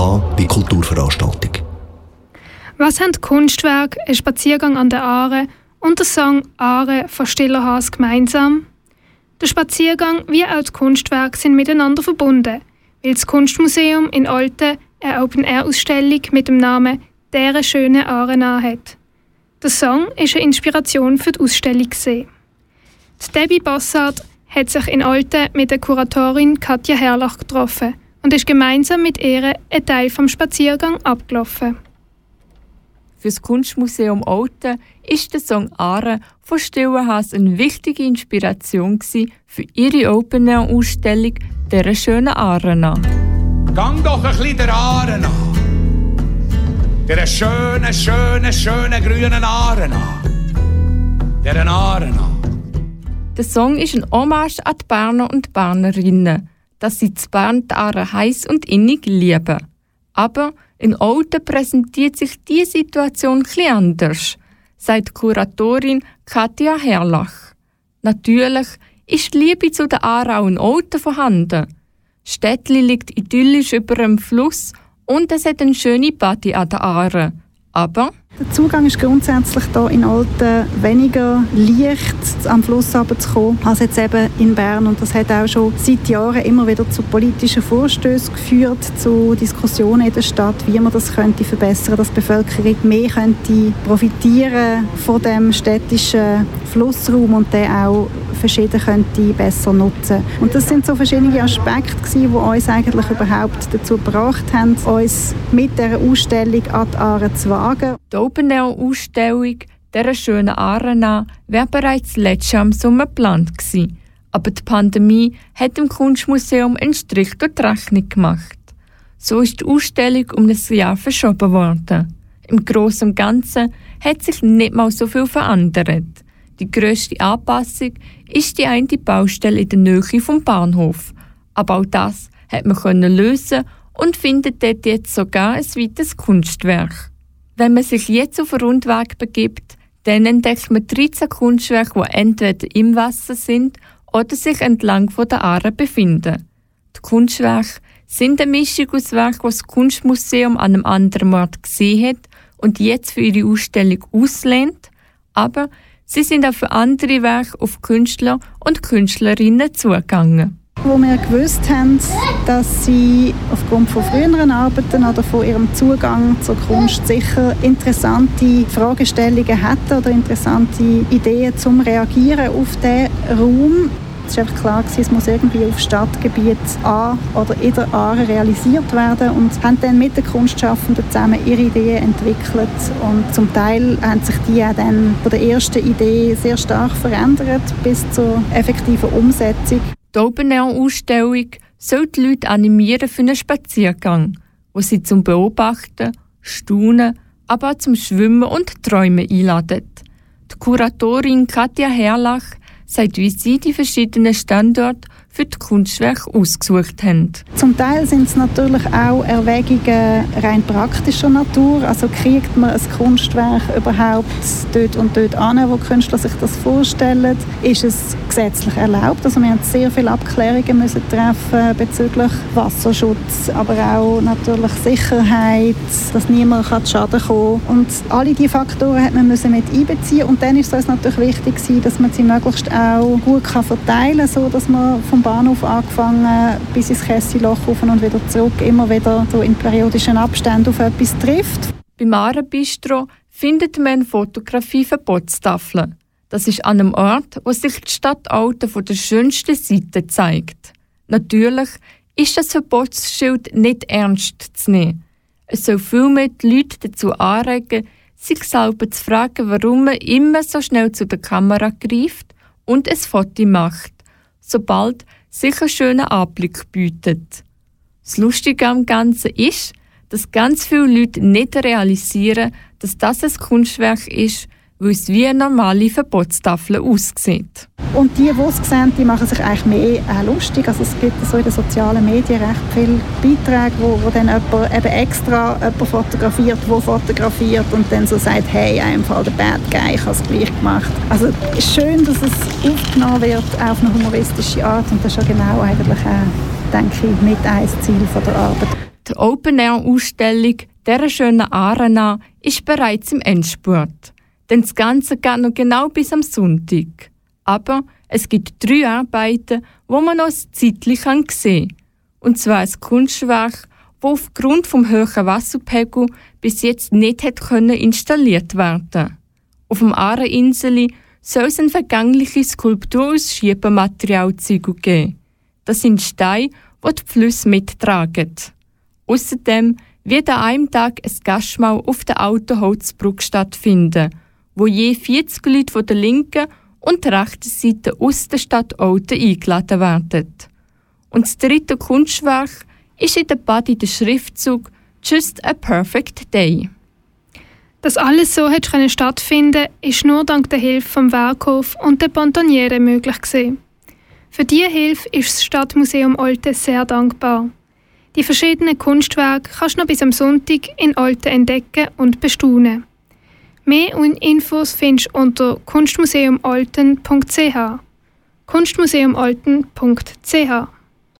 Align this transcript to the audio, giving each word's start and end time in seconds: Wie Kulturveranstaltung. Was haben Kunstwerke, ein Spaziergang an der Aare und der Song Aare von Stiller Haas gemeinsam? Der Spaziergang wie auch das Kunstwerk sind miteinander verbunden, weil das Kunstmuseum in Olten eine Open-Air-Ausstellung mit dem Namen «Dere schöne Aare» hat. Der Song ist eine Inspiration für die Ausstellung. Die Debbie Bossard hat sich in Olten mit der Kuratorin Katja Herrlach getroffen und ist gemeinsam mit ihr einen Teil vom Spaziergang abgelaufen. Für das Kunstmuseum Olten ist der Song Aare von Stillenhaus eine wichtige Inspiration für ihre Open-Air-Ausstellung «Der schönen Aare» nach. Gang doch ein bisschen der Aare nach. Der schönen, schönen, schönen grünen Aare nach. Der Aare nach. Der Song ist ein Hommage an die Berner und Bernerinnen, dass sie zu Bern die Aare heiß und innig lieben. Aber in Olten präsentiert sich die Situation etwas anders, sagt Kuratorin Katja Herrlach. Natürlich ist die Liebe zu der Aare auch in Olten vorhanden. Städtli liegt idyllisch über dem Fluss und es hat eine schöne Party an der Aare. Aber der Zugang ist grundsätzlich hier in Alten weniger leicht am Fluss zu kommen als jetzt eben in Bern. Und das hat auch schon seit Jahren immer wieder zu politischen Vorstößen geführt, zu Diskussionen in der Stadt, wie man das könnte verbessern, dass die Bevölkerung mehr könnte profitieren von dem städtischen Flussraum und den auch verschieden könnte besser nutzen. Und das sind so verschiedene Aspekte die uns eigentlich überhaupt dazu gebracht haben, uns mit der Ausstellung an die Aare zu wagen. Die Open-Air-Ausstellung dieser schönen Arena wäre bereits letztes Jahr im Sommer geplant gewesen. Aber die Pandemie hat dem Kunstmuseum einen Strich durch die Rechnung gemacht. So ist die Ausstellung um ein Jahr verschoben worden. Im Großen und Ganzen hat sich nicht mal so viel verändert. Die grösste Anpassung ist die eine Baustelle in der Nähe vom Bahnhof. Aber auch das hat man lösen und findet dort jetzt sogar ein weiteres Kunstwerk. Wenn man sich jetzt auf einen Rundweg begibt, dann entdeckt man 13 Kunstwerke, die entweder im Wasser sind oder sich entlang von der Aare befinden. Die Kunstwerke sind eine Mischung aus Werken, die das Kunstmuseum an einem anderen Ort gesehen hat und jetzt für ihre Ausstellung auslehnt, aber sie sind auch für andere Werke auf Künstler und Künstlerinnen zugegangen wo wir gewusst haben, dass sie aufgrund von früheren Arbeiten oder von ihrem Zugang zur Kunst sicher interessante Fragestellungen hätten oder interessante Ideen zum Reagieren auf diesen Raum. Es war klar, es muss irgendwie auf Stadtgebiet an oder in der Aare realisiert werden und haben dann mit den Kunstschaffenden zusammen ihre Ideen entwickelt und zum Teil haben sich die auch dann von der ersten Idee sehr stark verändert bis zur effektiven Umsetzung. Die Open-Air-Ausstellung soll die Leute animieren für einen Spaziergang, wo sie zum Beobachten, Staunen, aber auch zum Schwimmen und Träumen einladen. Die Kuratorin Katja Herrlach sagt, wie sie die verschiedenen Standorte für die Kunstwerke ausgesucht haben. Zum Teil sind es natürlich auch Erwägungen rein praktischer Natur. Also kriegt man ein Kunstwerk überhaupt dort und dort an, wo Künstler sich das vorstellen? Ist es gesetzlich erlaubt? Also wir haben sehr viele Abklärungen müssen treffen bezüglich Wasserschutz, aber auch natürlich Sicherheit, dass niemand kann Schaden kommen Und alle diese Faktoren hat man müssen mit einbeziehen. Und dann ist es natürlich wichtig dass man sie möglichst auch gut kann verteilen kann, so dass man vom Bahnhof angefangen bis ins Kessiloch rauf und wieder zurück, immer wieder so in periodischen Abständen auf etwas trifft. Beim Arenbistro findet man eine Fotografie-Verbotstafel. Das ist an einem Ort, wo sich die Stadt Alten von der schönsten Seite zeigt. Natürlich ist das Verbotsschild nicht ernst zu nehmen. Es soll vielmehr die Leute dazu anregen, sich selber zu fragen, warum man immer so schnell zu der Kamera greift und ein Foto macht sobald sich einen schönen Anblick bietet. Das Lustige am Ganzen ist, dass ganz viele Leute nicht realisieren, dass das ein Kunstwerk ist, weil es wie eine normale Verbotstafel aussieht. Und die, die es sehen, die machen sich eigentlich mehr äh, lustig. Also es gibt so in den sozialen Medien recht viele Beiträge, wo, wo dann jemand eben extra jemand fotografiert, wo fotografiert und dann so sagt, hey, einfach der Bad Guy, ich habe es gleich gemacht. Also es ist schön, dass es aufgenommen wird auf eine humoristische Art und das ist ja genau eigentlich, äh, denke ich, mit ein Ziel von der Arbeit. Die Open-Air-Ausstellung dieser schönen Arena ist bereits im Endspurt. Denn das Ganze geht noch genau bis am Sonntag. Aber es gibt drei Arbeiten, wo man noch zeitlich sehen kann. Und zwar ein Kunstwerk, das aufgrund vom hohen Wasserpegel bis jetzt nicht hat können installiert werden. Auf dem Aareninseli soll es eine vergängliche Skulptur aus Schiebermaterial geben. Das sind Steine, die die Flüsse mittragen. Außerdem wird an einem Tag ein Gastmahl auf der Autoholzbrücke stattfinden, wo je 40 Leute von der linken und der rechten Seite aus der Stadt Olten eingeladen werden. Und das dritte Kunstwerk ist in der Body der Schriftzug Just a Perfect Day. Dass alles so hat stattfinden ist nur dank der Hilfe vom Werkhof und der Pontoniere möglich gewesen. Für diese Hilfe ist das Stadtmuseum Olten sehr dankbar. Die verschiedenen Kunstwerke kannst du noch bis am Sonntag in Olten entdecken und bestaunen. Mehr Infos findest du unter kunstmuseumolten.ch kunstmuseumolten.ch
Wie 0.00 0.46
Kulturveranstaltung. 0.46 1.52
Was 2.78 3.00
haben 3.02 3.12
Kunstwerke, 3.20 3.98
ein 4.08 4.14
Spaziergang 4.14 4.78
an 4.78 4.88
der 4.88 5.04
Aare 5.04 5.46
und 5.78 5.98
der 5.98 6.06
Song 6.06 6.40
Aare 6.56 7.04
von 7.06 7.26
Stiller 7.26 7.62
Haas 7.62 7.92
gemeinsam? 7.92 8.64
Der 9.42 9.46
Spaziergang 9.46 10.22
wie 10.28 10.42
auch 10.46 10.62
das 10.62 10.72
Kunstwerk 10.72 11.36
sind 11.36 11.54
miteinander 11.54 12.02
verbunden, 12.02 12.62
weil 13.04 13.12
das 13.12 13.26
Kunstmuseum 13.26 14.08
in 14.08 14.26
Olten 14.26 14.78
eine 15.02 15.22
Open-Air-Ausstellung 15.22 16.22
mit 16.32 16.48
dem 16.48 16.56
Namen 16.56 17.02
«Dere 17.34 17.62
schöne 17.62 18.08
Aare» 18.08 18.62
hat. 18.62 18.96
Der 19.62 19.68
Song 19.68 20.06
ist 20.16 20.34
eine 20.34 20.44
Inspiration 20.46 21.18
für 21.18 21.32
die 21.32 21.40
Ausstellung. 21.40 21.90
Die 21.90 22.26
Debbie 23.34 23.60
Bossard 23.60 24.24
hat 24.48 24.70
sich 24.70 24.88
in 24.88 25.04
Olten 25.04 25.50
mit 25.52 25.70
der 25.70 25.78
Kuratorin 25.78 26.58
Katja 26.58 26.96
Herrlach 26.96 27.36
getroffen 27.36 27.96
und 28.22 28.32
ist 28.32 28.46
gemeinsam 28.46 29.02
mit 29.02 29.22
ihr 29.22 29.54
einen 29.70 29.86
Teil 29.86 30.10
vom 30.10 30.28
Spaziergang 30.28 30.96
abgelaufen. 31.04 31.76
Für 33.18 33.28
das 33.28 33.42
Kunstmuseum 33.42 34.22
Olten 34.26 34.80
ist 35.06 35.34
der 35.34 35.40
Song 35.40 35.70
Aare 35.76 36.20
von 36.40 36.58
Stillenhaus 36.58 37.34
eine 37.34 37.58
wichtige 37.58 38.02
Inspiration 38.02 38.98
für 39.46 39.64
ihre 39.74 40.14
Open-Air-Ausstellung 40.14 41.34
«Der 41.70 41.94
schönen 41.94 42.28
Aare» 42.28 42.74
nach. 42.74 42.98
Gang 43.74 44.02
doch 44.02 44.24
ein 44.24 44.36
bisschen 44.36 44.56
der 44.56 44.72
Aare 44.72 45.18
nach. 45.18 45.30
Der 47.06 47.26
schönen, 47.26 47.92
schönen, 47.92 48.52
schönen 48.52 49.02
grünen 49.02 49.44
Aare 49.44 49.88
nach. 49.88 50.22
Der 51.44 51.66
Aare 51.66 52.08
nach. 52.10 52.30
Der 53.36 53.44
Song 53.44 53.78
ist 53.78 53.94
ein 53.94 54.04
Hommage 54.10 54.60
an 54.64 54.74
die 54.80 54.84
Berner 54.86 55.32
und 55.32 55.52
Bernerinnen, 55.52 56.49
dass 56.80 56.98
sie 56.98 57.14
zu 57.14 57.30
Bern 57.30 57.68
die 57.68 57.74
Aare 57.74 58.12
heiß 58.12 58.46
und 58.46 58.64
innig 58.64 59.06
lieben. 59.06 59.58
Aber 60.14 60.52
in 60.78 60.96
Olten 60.96 61.44
präsentiert 61.44 62.16
sich 62.16 62.42
die 62.44 62.64
Situation 62.64 63.42
etwas 63.42 63.70
anders, 63.70 64.36
sagt 64.76 65.14
Kuratorin 65.14 66.02
Katja 66.24 66.76
Herrlach. 66.76 67.54
Natürlich 68.02 68.66
ist 69.06 69.34
die 69.34 69.38
Liebe 69.38 69.70
zu 69.70 69.86
der 69.86 70.02
Aare 70.02 70.38
auch 70.38 70.48
in 70.48 70.58
Olten 70.58 70.98
vorhanden. 70.98 71.66
Städtli 72.24 72.80
liegt 72.80 73.16
idyllisch 73.18 73.72
über 73.72 73.94
dem 73.94 74.18
Fluss 74.18 74.72
und 75.04 75.30
es 75.32 75.44
hat 75.44 75.60
eine 75.60 75.74
schöne 75.74 76.12
Party 76.12 76.54
an 76.54 76.68
der 76.68 76.82
Aare. 76.82 77.32
Aber 77.72 78.12
der 78.40 78.50
Zugang 78.52 78.86
ist 78.86 78.98
grundsätzlich 78.98 79.64
hier 79.72 79.90
in 79.90 80.02
Alten 80.02 80.66
weniger 80.80 81.44
leicht 81.54 82.46
am 82.46 82.62
Fluss 82.62 82.92
zu 82.92 83.04
kommen 83.32 83.58
als 83.64 83.80
jetzt 83.80 83.98
eben 83.98 84.28
in 84.38 84.54
Bern. 84.54 84.86
Und 84.86 85.00
das 85.00 85.12
hat 85.12 85.30
auch 85.30 85.46
schon 85.46 85.74
seit 85.76 86.08
Jahren 86.08 86.42
immer 86.42 86.66
wieder 86.66 86.88
zu 86.88 87.02
politischen 87.02 87.62
Vorstößen 87.62 88.32
geführt, 88.32 88.78
zu 88.98 89.34
Diskussionen 89.34 90.06
in 90.06 90.12
der 90.14 90.22
Stadt, 90.22 90.54
wie 90.66 90.80
man 90.80 90.92
das 90.92 91.12
könnte 91.14 91.44
verbessern, 91.44 91.96
dass 91.96 92.08
die 92.08 92.14
Bevölkerung 92.14 92.76
mehr 92.82 93.10
könnte 93.10 93.72
profitieren 93.86 94.88
von 95.04 95.20
dem 95.20 95.52
städtischen 95.52 96.46
Flussraum 96.72 97.34
und 97.34 97.52
den 97.52 97.70
auch 97.70 98.08
verschieden 98.40 98.80
könnte 98.80 99.32
besser 99.34 99.72
nutzen. 99.72 100.24
Und 100.40 100.54
das 100.54 100.68
sind 100.68 100.86
so 100.86 100.96
verschiedene 100.96 101.42
Aspekte 101.42 101.90
die 102.14 102.26
uns 102.26 102.68
eigentlich 102.68 103.08
überhaupt 103.10 103.68
dazu 103.72 103.96
gebracht 103.96 104.44
haben, 104.52 104.74
uns 104.86 105.34
mit 105.52 105.78
der 105.78 105.98
Ausstellung 105.98 106.66
an 106.68 106.88
die 106.90 106.96
Aare 106.96 107.32
zu 107.34 107.50
wagen. 107.50 107.96
Die 108.12 108.16
Open-Air-Ausstellung 108.16 109.58
dieser 109.94 110.14
schönen 110.14 110.48
Arena 110.50 111.26
wäre 111.46 111.66
bereits 111.66 112.16
letztes 112.16 112.52
Jahr 112.52 112.62
im 112.62 112.72
Sommer 112.72 113.06
geplant 113.06 113.56
gewesen. 113.58 113.98
Aber 114.32 114.50
die 114.50 114.62
Pandemie 114.62 115.34
hat 115.54 115.76
dem 115.76 115.88
Kunstmuseum 115.88 116.76
einen 116.76 116.94
Strich 116.94 117.36
durch 117.38 117.54
die 117.54 117.62
Rechnung 117.62 118.08
gemacht. 118.08 118.58
So 119.18 119.40
ist 119.40 119.60
die 119.60 119.64
Ausstellung 119.64 120.26
um 120.36 120.48
ein 120.48 120.58
Jahr 120.70 120.96
verschoben 120.96 121.52
worden. 121.52 122.14
Im 122.48 122.64
Großen 122.64 123.08
und 123.08 123.14
Ganzen 123.16 123.72
hat 124.02 124.22
sich 124.22 124.42
nicht 124.42 124.74
mal 124.74 124.90
so 124.90 125.06
viel 125.06 125.26
verändert. 125.26 126.04
Die 126.60 126.70
grösste 126.70 127.18
Anpassung 127.20 127.94
ist 128.30 128.58
die 128.58 128.66
eine 128.66 128.86
Baustelle 128.86 129.60
in 129.60 129.68
der 129.70 129.78
Nähe 129.78 130.20
vom 130.20 130.44
Bahnhof. 130.44 131.14
Aber 131.54 131.78
auch 131.78 131.86
das 131.86 132.28
hat 132.50 132.66
man 132.66 133.00
lösen 133.00 133.64
und 133.94 134.16
findet 134.16 134.62
dort 134.62 134.84
jetzt 134.84 135.14
sogar 135.14 135.54
ein 135.54 135.64
weiteres 135.64 136.18
Kunstwerk. 136.18 137.10
Wenn 137.56 137.72
man 137.72 137.82
sich 137.82 138.08
jetzt 138.08 138.40
auf 138.40 138.52
einen 138.52 138.62
Rundweg 138.62 139.16
begibt, 139.16 139.76
dann 140.04 140.26
entdeckt 140.26 140.70
man 140.70 140.86
13 140.86 141.30
Kunstwerke, 141.30 142.02
die 142.02 142.14
entweder 142.14 142.68
im 142.74 142.94
Wasser 142.94 143.34
sind 143.34 143.78
oder 144.12 144.36
sich 144.36 144.60
entlang 144.60 145.08
von 145.08 145.28
der 145.28 145.42
Aare 145.42 145.72
befinden. 145.72 146.46
Die 146.96 147.00
Kunstwerke 147.00 147.80
sind 148.06 148.40
eine 148.40 148.50
Mischung 148.50 148.90
aus 148.90 149.12
Werken, 149.12 149.40
die 149.42 149.48
das 149.48 149.64
Kunstmuseum 149.64 150.58
an 150.58 150.74
einem 150.74 150.84
anderen 150.84 151.32
Ort 151.32 151.62
gesehen 151.62 152.06
hat 152.06 152.28
und 152.58 152.80
jetzt 152.80 153.12
für 153.12 153.20
ihre 153.20 153.48
Ausstellung 153.48 154.04
auslehnt, 154.12 154.90
aber 155.32 155.70
sie 156.10 156.24
sind 156.24 156.44
auch 156.44 156.54
für 156.54 156.70
andere 156.72 157.22
Werke 157.22 157.60
auf 157.60 157.80
Künstler 157.82 158.40
und 158.58 158.82
Künstlerinnen 158.82 159.72
zugegangen 159.74 160.60
wo 160.82 160.96
wir 160.96 161.18
gewusst 161.18 161.68
haben, 161.68 161.98
dass 162.46 162.86
sie 162.86 163.34
aufgrund 163.52 163.90
von 163.90 164.02
früheren 164.02 164.50
Arbeiten 164.50 165.04
oder 165.04 165.22
von 165.22 165.46
ihrem 165.46 165.72
Zugang 165.74 166.36
zur 166.40 166.56
Kunst 166.56 167.06
sicher 167.06 167.54
interessante 167.62 168.64
Fragestellungen 168.66 169.68
hätten 169.68 169.98
oder 169.98 170.10
interessante 170.10 171.04
Ideen 171.10 171.56
zum 171.56 171.80
Reagieren 171.80 172.48
auf 172.48 172.76
diesen 172.76 173.38
Raum. 173.38 173.90
Es 174.30 174.36
war 174.36 174.44
klar, 174.44 174.84
es 174.96 175.10
muss 175.10 175.26
irgendwie 175.26 175.64
auf 175.64 175.76
Stadtgebiet 175.80 176.56
an 176.84 177.18
oder 177.34 177.60
in 177.60 177.74
der 177.74 177.92
Aare 177.92 178.28
realisiert 178.28 178.92
werden 178.92 179.30
und 179.30 179.50
haben 179.60 179.76
dann 179.80 179.98
mit 179.98 180.16
den 180.16 180.24
Kunstschaffenden 180.24 181.04
zusammen 181.08 181.44
ihre 181.44 181.62
Ideen 181.62 182.04
entwickelt 182.04 182.68
und 183.02 183.34
zum 183.34 183.52
Teil 183.52 183.98
haben 184.00 184.22
sich 184.22 184.36
die 184.46 184.62
auch 184.62 184.72
dann 184.72 185.16
von 185.24 185.30
der 185.30 185.42
ersten 185.42 185.84
Idee 185.84 186.34
sehr 186.34 186.56
stark 186.56 186.92
verändert 186.92 187.60
bis 187.82 188.08
zur 188.12 188.40
effektiven 188.54 189.08
Umsetzung. 189.08 189.80
Die 190.14 190.18
Open-Air-Ausstellung 190.20 191.46
soll 191.76 192.06
die 192.06 192.20
Leute 192.20 192.50
animieren 192.50 193.08
für 193.08 193.22
einen 193.22 193.34
Spaziergang, 193.34 194.38
wo 194.72 194.80
sie 194.80 195.02
zum 195.02 195.24
Beobachten, 195.24 196.12
Staunen, 196.40 197.18
aber 197.48 197.72
auch 197.72 197.78
zum 197.78 197.96
Schwimmen 197.96 198.44
und 198.44 198.80
Träumen 198.84 199.26
einladen. 199.28 199.90
Die 200.52 200.56
Kuratorin 200.56 201.48
Katja 201.48 201.88
Herrlach 201.88 202.59
sagt, 202.90 203.16
wie 203.16 203.30
sie 203.30 203.58
die 203.58 203.72
verschiedenen 203.72 204.34
Standorte 204.34 205.08
für 205.32 205.44
die 205.44 205.58
Kunstwerke 205.58 206.34
ausgesucht 206.34 207.02
haben. 207.04 207.32
Zum 207.54 207.76
Teil 207.76 208.04
sind 208.06 208.26
es 208.26 208.34
natürlich 208.34 208.84
auch 208.86 209.22
Erwägungen 209.24 210.24
rein 210.42 210.62
praktischer 210.62 211.28
Natur. 211.28 211.84
Also 211.86 212.08
kriegt 212.08 212.56
man 212.56 212.70
ein 212.70 212.80
Kunstwerk 212.98 213.62
überhaupt 213.76 214.26
dort 214.72 214.96
und 214.96 215.16
dort 215.16 215.36
an, 215.36 215.70
wo 215.70 215.76
Künstler 215.76 216.18
sich 216.18 216.32
das 216.40 216.56
vorstellen? 216.56 217.36
Ist 217.62 217.84
es 217.84 218.16
gesetzlich 218.30 218.76
erlaubt? 218.76 219.24
Also 219.24 219.40
wir 219.40 219.50
haben 219.50 219.60
sehr 219.62 219.90
viele 219.90 220.10
Abklärungen 220.10 220.78
müssen 220.78 221.02
treffen 221.10 221.76
bezüglich 221.76 222.32
Wasserschutz, 222.54 223.50
aber 223.54 223.74
auch 223.74 224.20
natürlich 224.20 224.72
Sicherheit, 224.82 225.76
dass 226.12 226.28
niemand 226.28 226.68
kann 226.68 226.86
Schaden 226.86 227.20
kommen 227.20 227.60
Und 227.68 227.88
alle 228.08 228.32
diese 228.32 228.48
Faktoren 228.48 229.04
hat 229.04 229.14
man 229.14 229.28
müssen 229.28 229.50
mit 229.50 229.64
einbeziehen. 229.72 230.26
Und 230.26 230.42
dann 230.42 230.56
ist 230.56 230.72
es 230.72 230.86
natürlich 230.86 231.18
wichtig 231.18 231.82
dass 231.82 231.98
man 231.98 232.12
sie 232.12 232.22
möglichst 232.22 232.72
auch 232.72 233.18
gut 233.24 233.44
kann 233.44 233.64
verteilen 233.64 234.18
kann, 234.18 234.28
so 234.28 234.48
dass 234.48 234.68
man 234.68 235.02
vom 235.04 235.22
Bahnhof 235.22 235.62
angefangen 235.64 236.56
bis 236.72 236.90
ins 236.90 237.04
Kessiloch 237.04 237.58
rauf 237.66 237.82
und 237.82 238.00
wieder 238.00 238.20
zurück, 238.28 238.60
immer 238.60 238.88
wieder 238.88 239.26
so 239.30 239.42
in 239.42 239.54
periodischen 239.54 240.16
Abständen 240.16 240.70
auf 240.70 240.78
etwas 240.78 241.16
trifft. 241.18 241.74
Beim 241.98 242.14
Arenbistro 242.14 243.08
findet 243.28 243.78
man 243.78 243.86
eine 243.88 244.04
Fotografie-Verbotstafel. 244.04 245.99
Das 246.30 246.48
ist 246.48 246.64
an 246.64 246.80
einem 246.80 246.94
Ort, 246.94 247.42
wo 247.44 247.52
sich 247.52 247.78
die 247.82 247.92
Stadt 247.92 248.30
Alten 248.30 248.68
von 248.68 248.84
der 248.84 248.94
schönsten 248.94 249.54
Seite 249.54 250.06
zeigt. 250.06 250.72
Natürlich 251.08 251.68
ist 252.16 252.38
das 252.38 252.52
Verbotsschild 252.52 253.54
nicht 253.54 253.84
ernst 253.90 254.50
zu 254.54 254.70
nehmen. 254.70 255.04
Es 255.46 255.66
soll 255.66 255.78
vielmehr 255.78 256.28
die 256.28 256.48
Leute 256.48 256.78
dazu 256.88 257.12
anregen, 257.12 257.86
sich 258.16 258.42
selber 258.44 258.90
zu 258.90 259.04
fragen, 259.04 259.50
warum 259.50 259.84
man 259.84 259.96
immer 259.96 260.42
so 260.42 260.62
schnell 260.62 260.92
zu 260.92 261.06
der 261.06 261.18
Kamera 261.18 261.72
greift 261.78 262.34
und 262.64 262.88
ein 262.88 262.96
Foto 262.96 263.44
macht 263.44 263.92
sobald 264.50 265.06
sich 265.30 265.60
einen 265.60 265.68
schönen 265.68 266.06
Anblick 266.06 266.70
bietet. 266.72 267.44
Das 268.02 268.18
Lustige 268.18 268.66
am 268.66 268.84
Ganzen 268.84 269.30
ist, 269.30 269.72
dass 270.08 270.32
ganz 270.32 270.66
viele 270.66 270.86
Leute 270.86 271.24
nicht 271.24 271.56
realisieren, 271.56 272.52
dass 272.80 272.98
das 272.98 273.22
ein 273.22 273.32
Kunstwerk 273.34 274.08
ist, 274.08 274.48
weil 274.80 274.92
es 274.92 275.08
wie 275.08 275.26
eine 275.26 275.40
normale 275.40 275.90
Verbotstafel 275.90 276.78
aussieht. 276.78 277.68
Und 277.92 278.16
die, 278.16 278.32
die 278.32 278.40
es 278.40 278.56
sehen, 278.68 278.92
die 278.96 279.04
machen 279.04 279.26
sich 279.26 279.38
eigentlich 279.44 279.66
mehr 279.66 279.98
äh, 279.98 280.24
lustig. 280.24 280.66
Also 280.66 280.82
es 280.82 280.98
gibt 281.00 281.14
so 281.26 281.36
in 281.36 281.42
den 281.42 281.52
sozialen 281.52 282.04
Medien 282.04 282.42
recht 282.42 282.60
viele 282.72 282.98
Beiträge, 283.20 283.74
wo, 283.78 284.00
wo 284.02 284.10
dann 284.10 284.28
jemand 284.28 284.74
eben 284.74 284.86
extra 284.86 285.54
jemand 285.56 285.88
fotografiert, 285.88 286.58
wo 286.66 286.80
fotografiert 286.80 287.66
und 287.72 287.84
dann 287.90 288.06
so 288.06 288.16
sagt, 288.16 288.44
hey, 288.52 288.80
einfach 288.80 289.22
der 289.22 289.32
Bad 289.32 289.60
Guy, 289.70 289.96
ich 289.96 290.00
habe 290.00 290.12
es 290.12 290.22
gleich 290.22 290.56
gemacht. 290.58 290.90
Also 291.10 291.26
es 291.26 291.58
ist 291.58 291.74
schön, 291.74 292.04
dass 292.04 292.16
es 292.22 292.70
aufgenommen 292.70 293.20
wird 293.20 293.44
auf 293.62 293.80
eine 293.82 293.92
humoristische 293.92 294.64
Art 294.64 294.90
und 294.90 295.04
das 295.04 295.16
ist 295.16 295.22
ja 295.22 295.34
genau 295.34 295.60
eigentlich, 295.60 295.98
äh, 295.98 296.72
denke 296.72 296.94
ich, 297.06 297.22
mit 297.22 297.44
ein 297.44 297.68
Ziel 297.82 298.06
von 298.12 298.24
der 298.24 298.36
Arbeit. 298.36 298.68
Die 299.08 299.16
Open-Air-Ausstellung 299.16 300.56
dieser 300.86 301.08
schönen 301.10 301.52
Arena 301.52 302.18
ist 302.40 302.64
bereits 302.64 303.12
im 303.12 303.20
Endspurt. 303.20 304.14
Denn 304.50 304.62
das 304.62 304.74
Ganze 304.74 305.16
geht 305.16 305.38
noch 305.38 305.54
genau 305.54 305.88
bis 305.88 306.12
am 306.12 306.22
Sonntag. 306.22 307.10
Aber 307.44 307.82
es 308.08 308.28
gibt 308.28 308.54
drei 308.58 308.86
Arbeiten, 308.86 309.64
wo 309.86 310.00
man 310.00 310.16
noch 310.16 310.30
zeitlich 310.52 311.00
sehen 311.02 311.26
kann. 311.26 311.76
Und 312.18 312.38
zwar 312.38 312.58
ein 312.58 312.80
Kunstwerk, 312.80 313.68
das 314.00 314.10
aufgrund 314.10 314.66
vom 314.66 314.90
hohen 314.90 315.26
Wasserpegel 315.26 316.06
bis 316.40 316.62
jetzt 316.62 316.92
nicht 316.92 317.22
hat 317.22 317.40
können 317.40 317.70
installiert 317.70 318.56
werden. 318.56 319.16
Auf 319.68 319.78
dem 319.78 319.94
Aareninseli 319.94 320.92
soll 321.22 321.44
es 321.44 321.58
eine 321.60 321.68
vergängliche 321.68 322.42
Skulptur 322.42 323.14
aus 323.14 323.32
Schiebermaterial 323.32 324.32
geben. 324.32 325.18
Das 325.64 325.82
sind 325.82 326.02
Steine, 326.02 326.50
die 326.84 326.94
die 326.94 327.02
Flüsse 327.06 327.48
mittragen. 327.48 328.34
Außerdem 329.06 329.76
wird 330.04 330.28
an 330.28 330.40
einem 330.40 330.70
Tag 330.70 331.00
ein 331.04 331.12
Gastmahl 331.22 331.80
auf 331.86 332.04
der 332.04 332.24
Autoholzbrücke 332.26 333.22
stattfinden, 333.22 334.10
wo 334.60 334.66
je 334.66 334.94
40 334.94 335.46
Leute 335.46 335.72
von 335.72 335.86
der 335.86 335.96
linken 335.96 336.46
und 336.80 337.02
der 337.04 337.22
rechten 337.22 337.48
Seite 337.48 337.98
aus 337.98 338.28
der 338.28 338.36
Stadt 338.36 338.78
Olten 338.78 339.18
eingeladen 339.18 339.80
werden. 339.80 340.34
Und 341.08 341.24
das 341.24 341.38
dritte 341.38 341.78
Kunstwerk 341.78 342.50
ist 342.98 343.16
in 343.16 343.26
der 343.26 343.36
Body 343.36 343.76
der 343.76 343.86
Schriftzug 343.86 344.70
Just 345.02 345.42
a 345.46 345.54
Perfect 345.54 346.34
Day. 346.34 346.68
Dass 347.80 347.96
alles 347.96 348.34
so 348.34 348.50
hat 348.50 348.68
stattfinden 348.88 349.68
ist 349.80 350.04
nur 350.04 350.24
dank 350.24 350.50
der 350.50 350.58
Hilfe 350.58 350.88
vom 350.88 351.10
Werkhof 351.10 351.74
und 351.82 352.02
der 352.02 352.08
Pontoniere 352.08 352.80
möglich 352.80 353.18
gewesen. 353.18 353.56
Für 354.28 354.44
diese 354.44 354.68
Hilfe 354.68 355.08
ist 355.08 355.28
das 355.28 355.44
Stadtmuseum 355.44 356.18
Olten 356.18 356.52
sehr 356.52 356.84
dankbar. 356.84 357.48
Die 358.14 358.22
verschiedenen 358.22 358.76
Kunstwerke 358.76 359.50
kannst 359.58 359.76
du 359.76 359.80
noch 359.80 359.86
bis 359.86 360.02
am 360.02 360.12
Sonntag 360.12 360.68
in 360.76 360.98
Olten 360.98 361.28
entdecken 361.28 361.88
und 361.96 362.20
bestaunen. 362.20 362.84
Mehr 363.64 363.96
Infos 364.16 364.72
findest 364.72 365.14
du 365.14 365.18
unter 365.18 365.56
kunstmuseumolten.ch 365.64 367.78
kunstmuseumolten.ch 368.46 370.68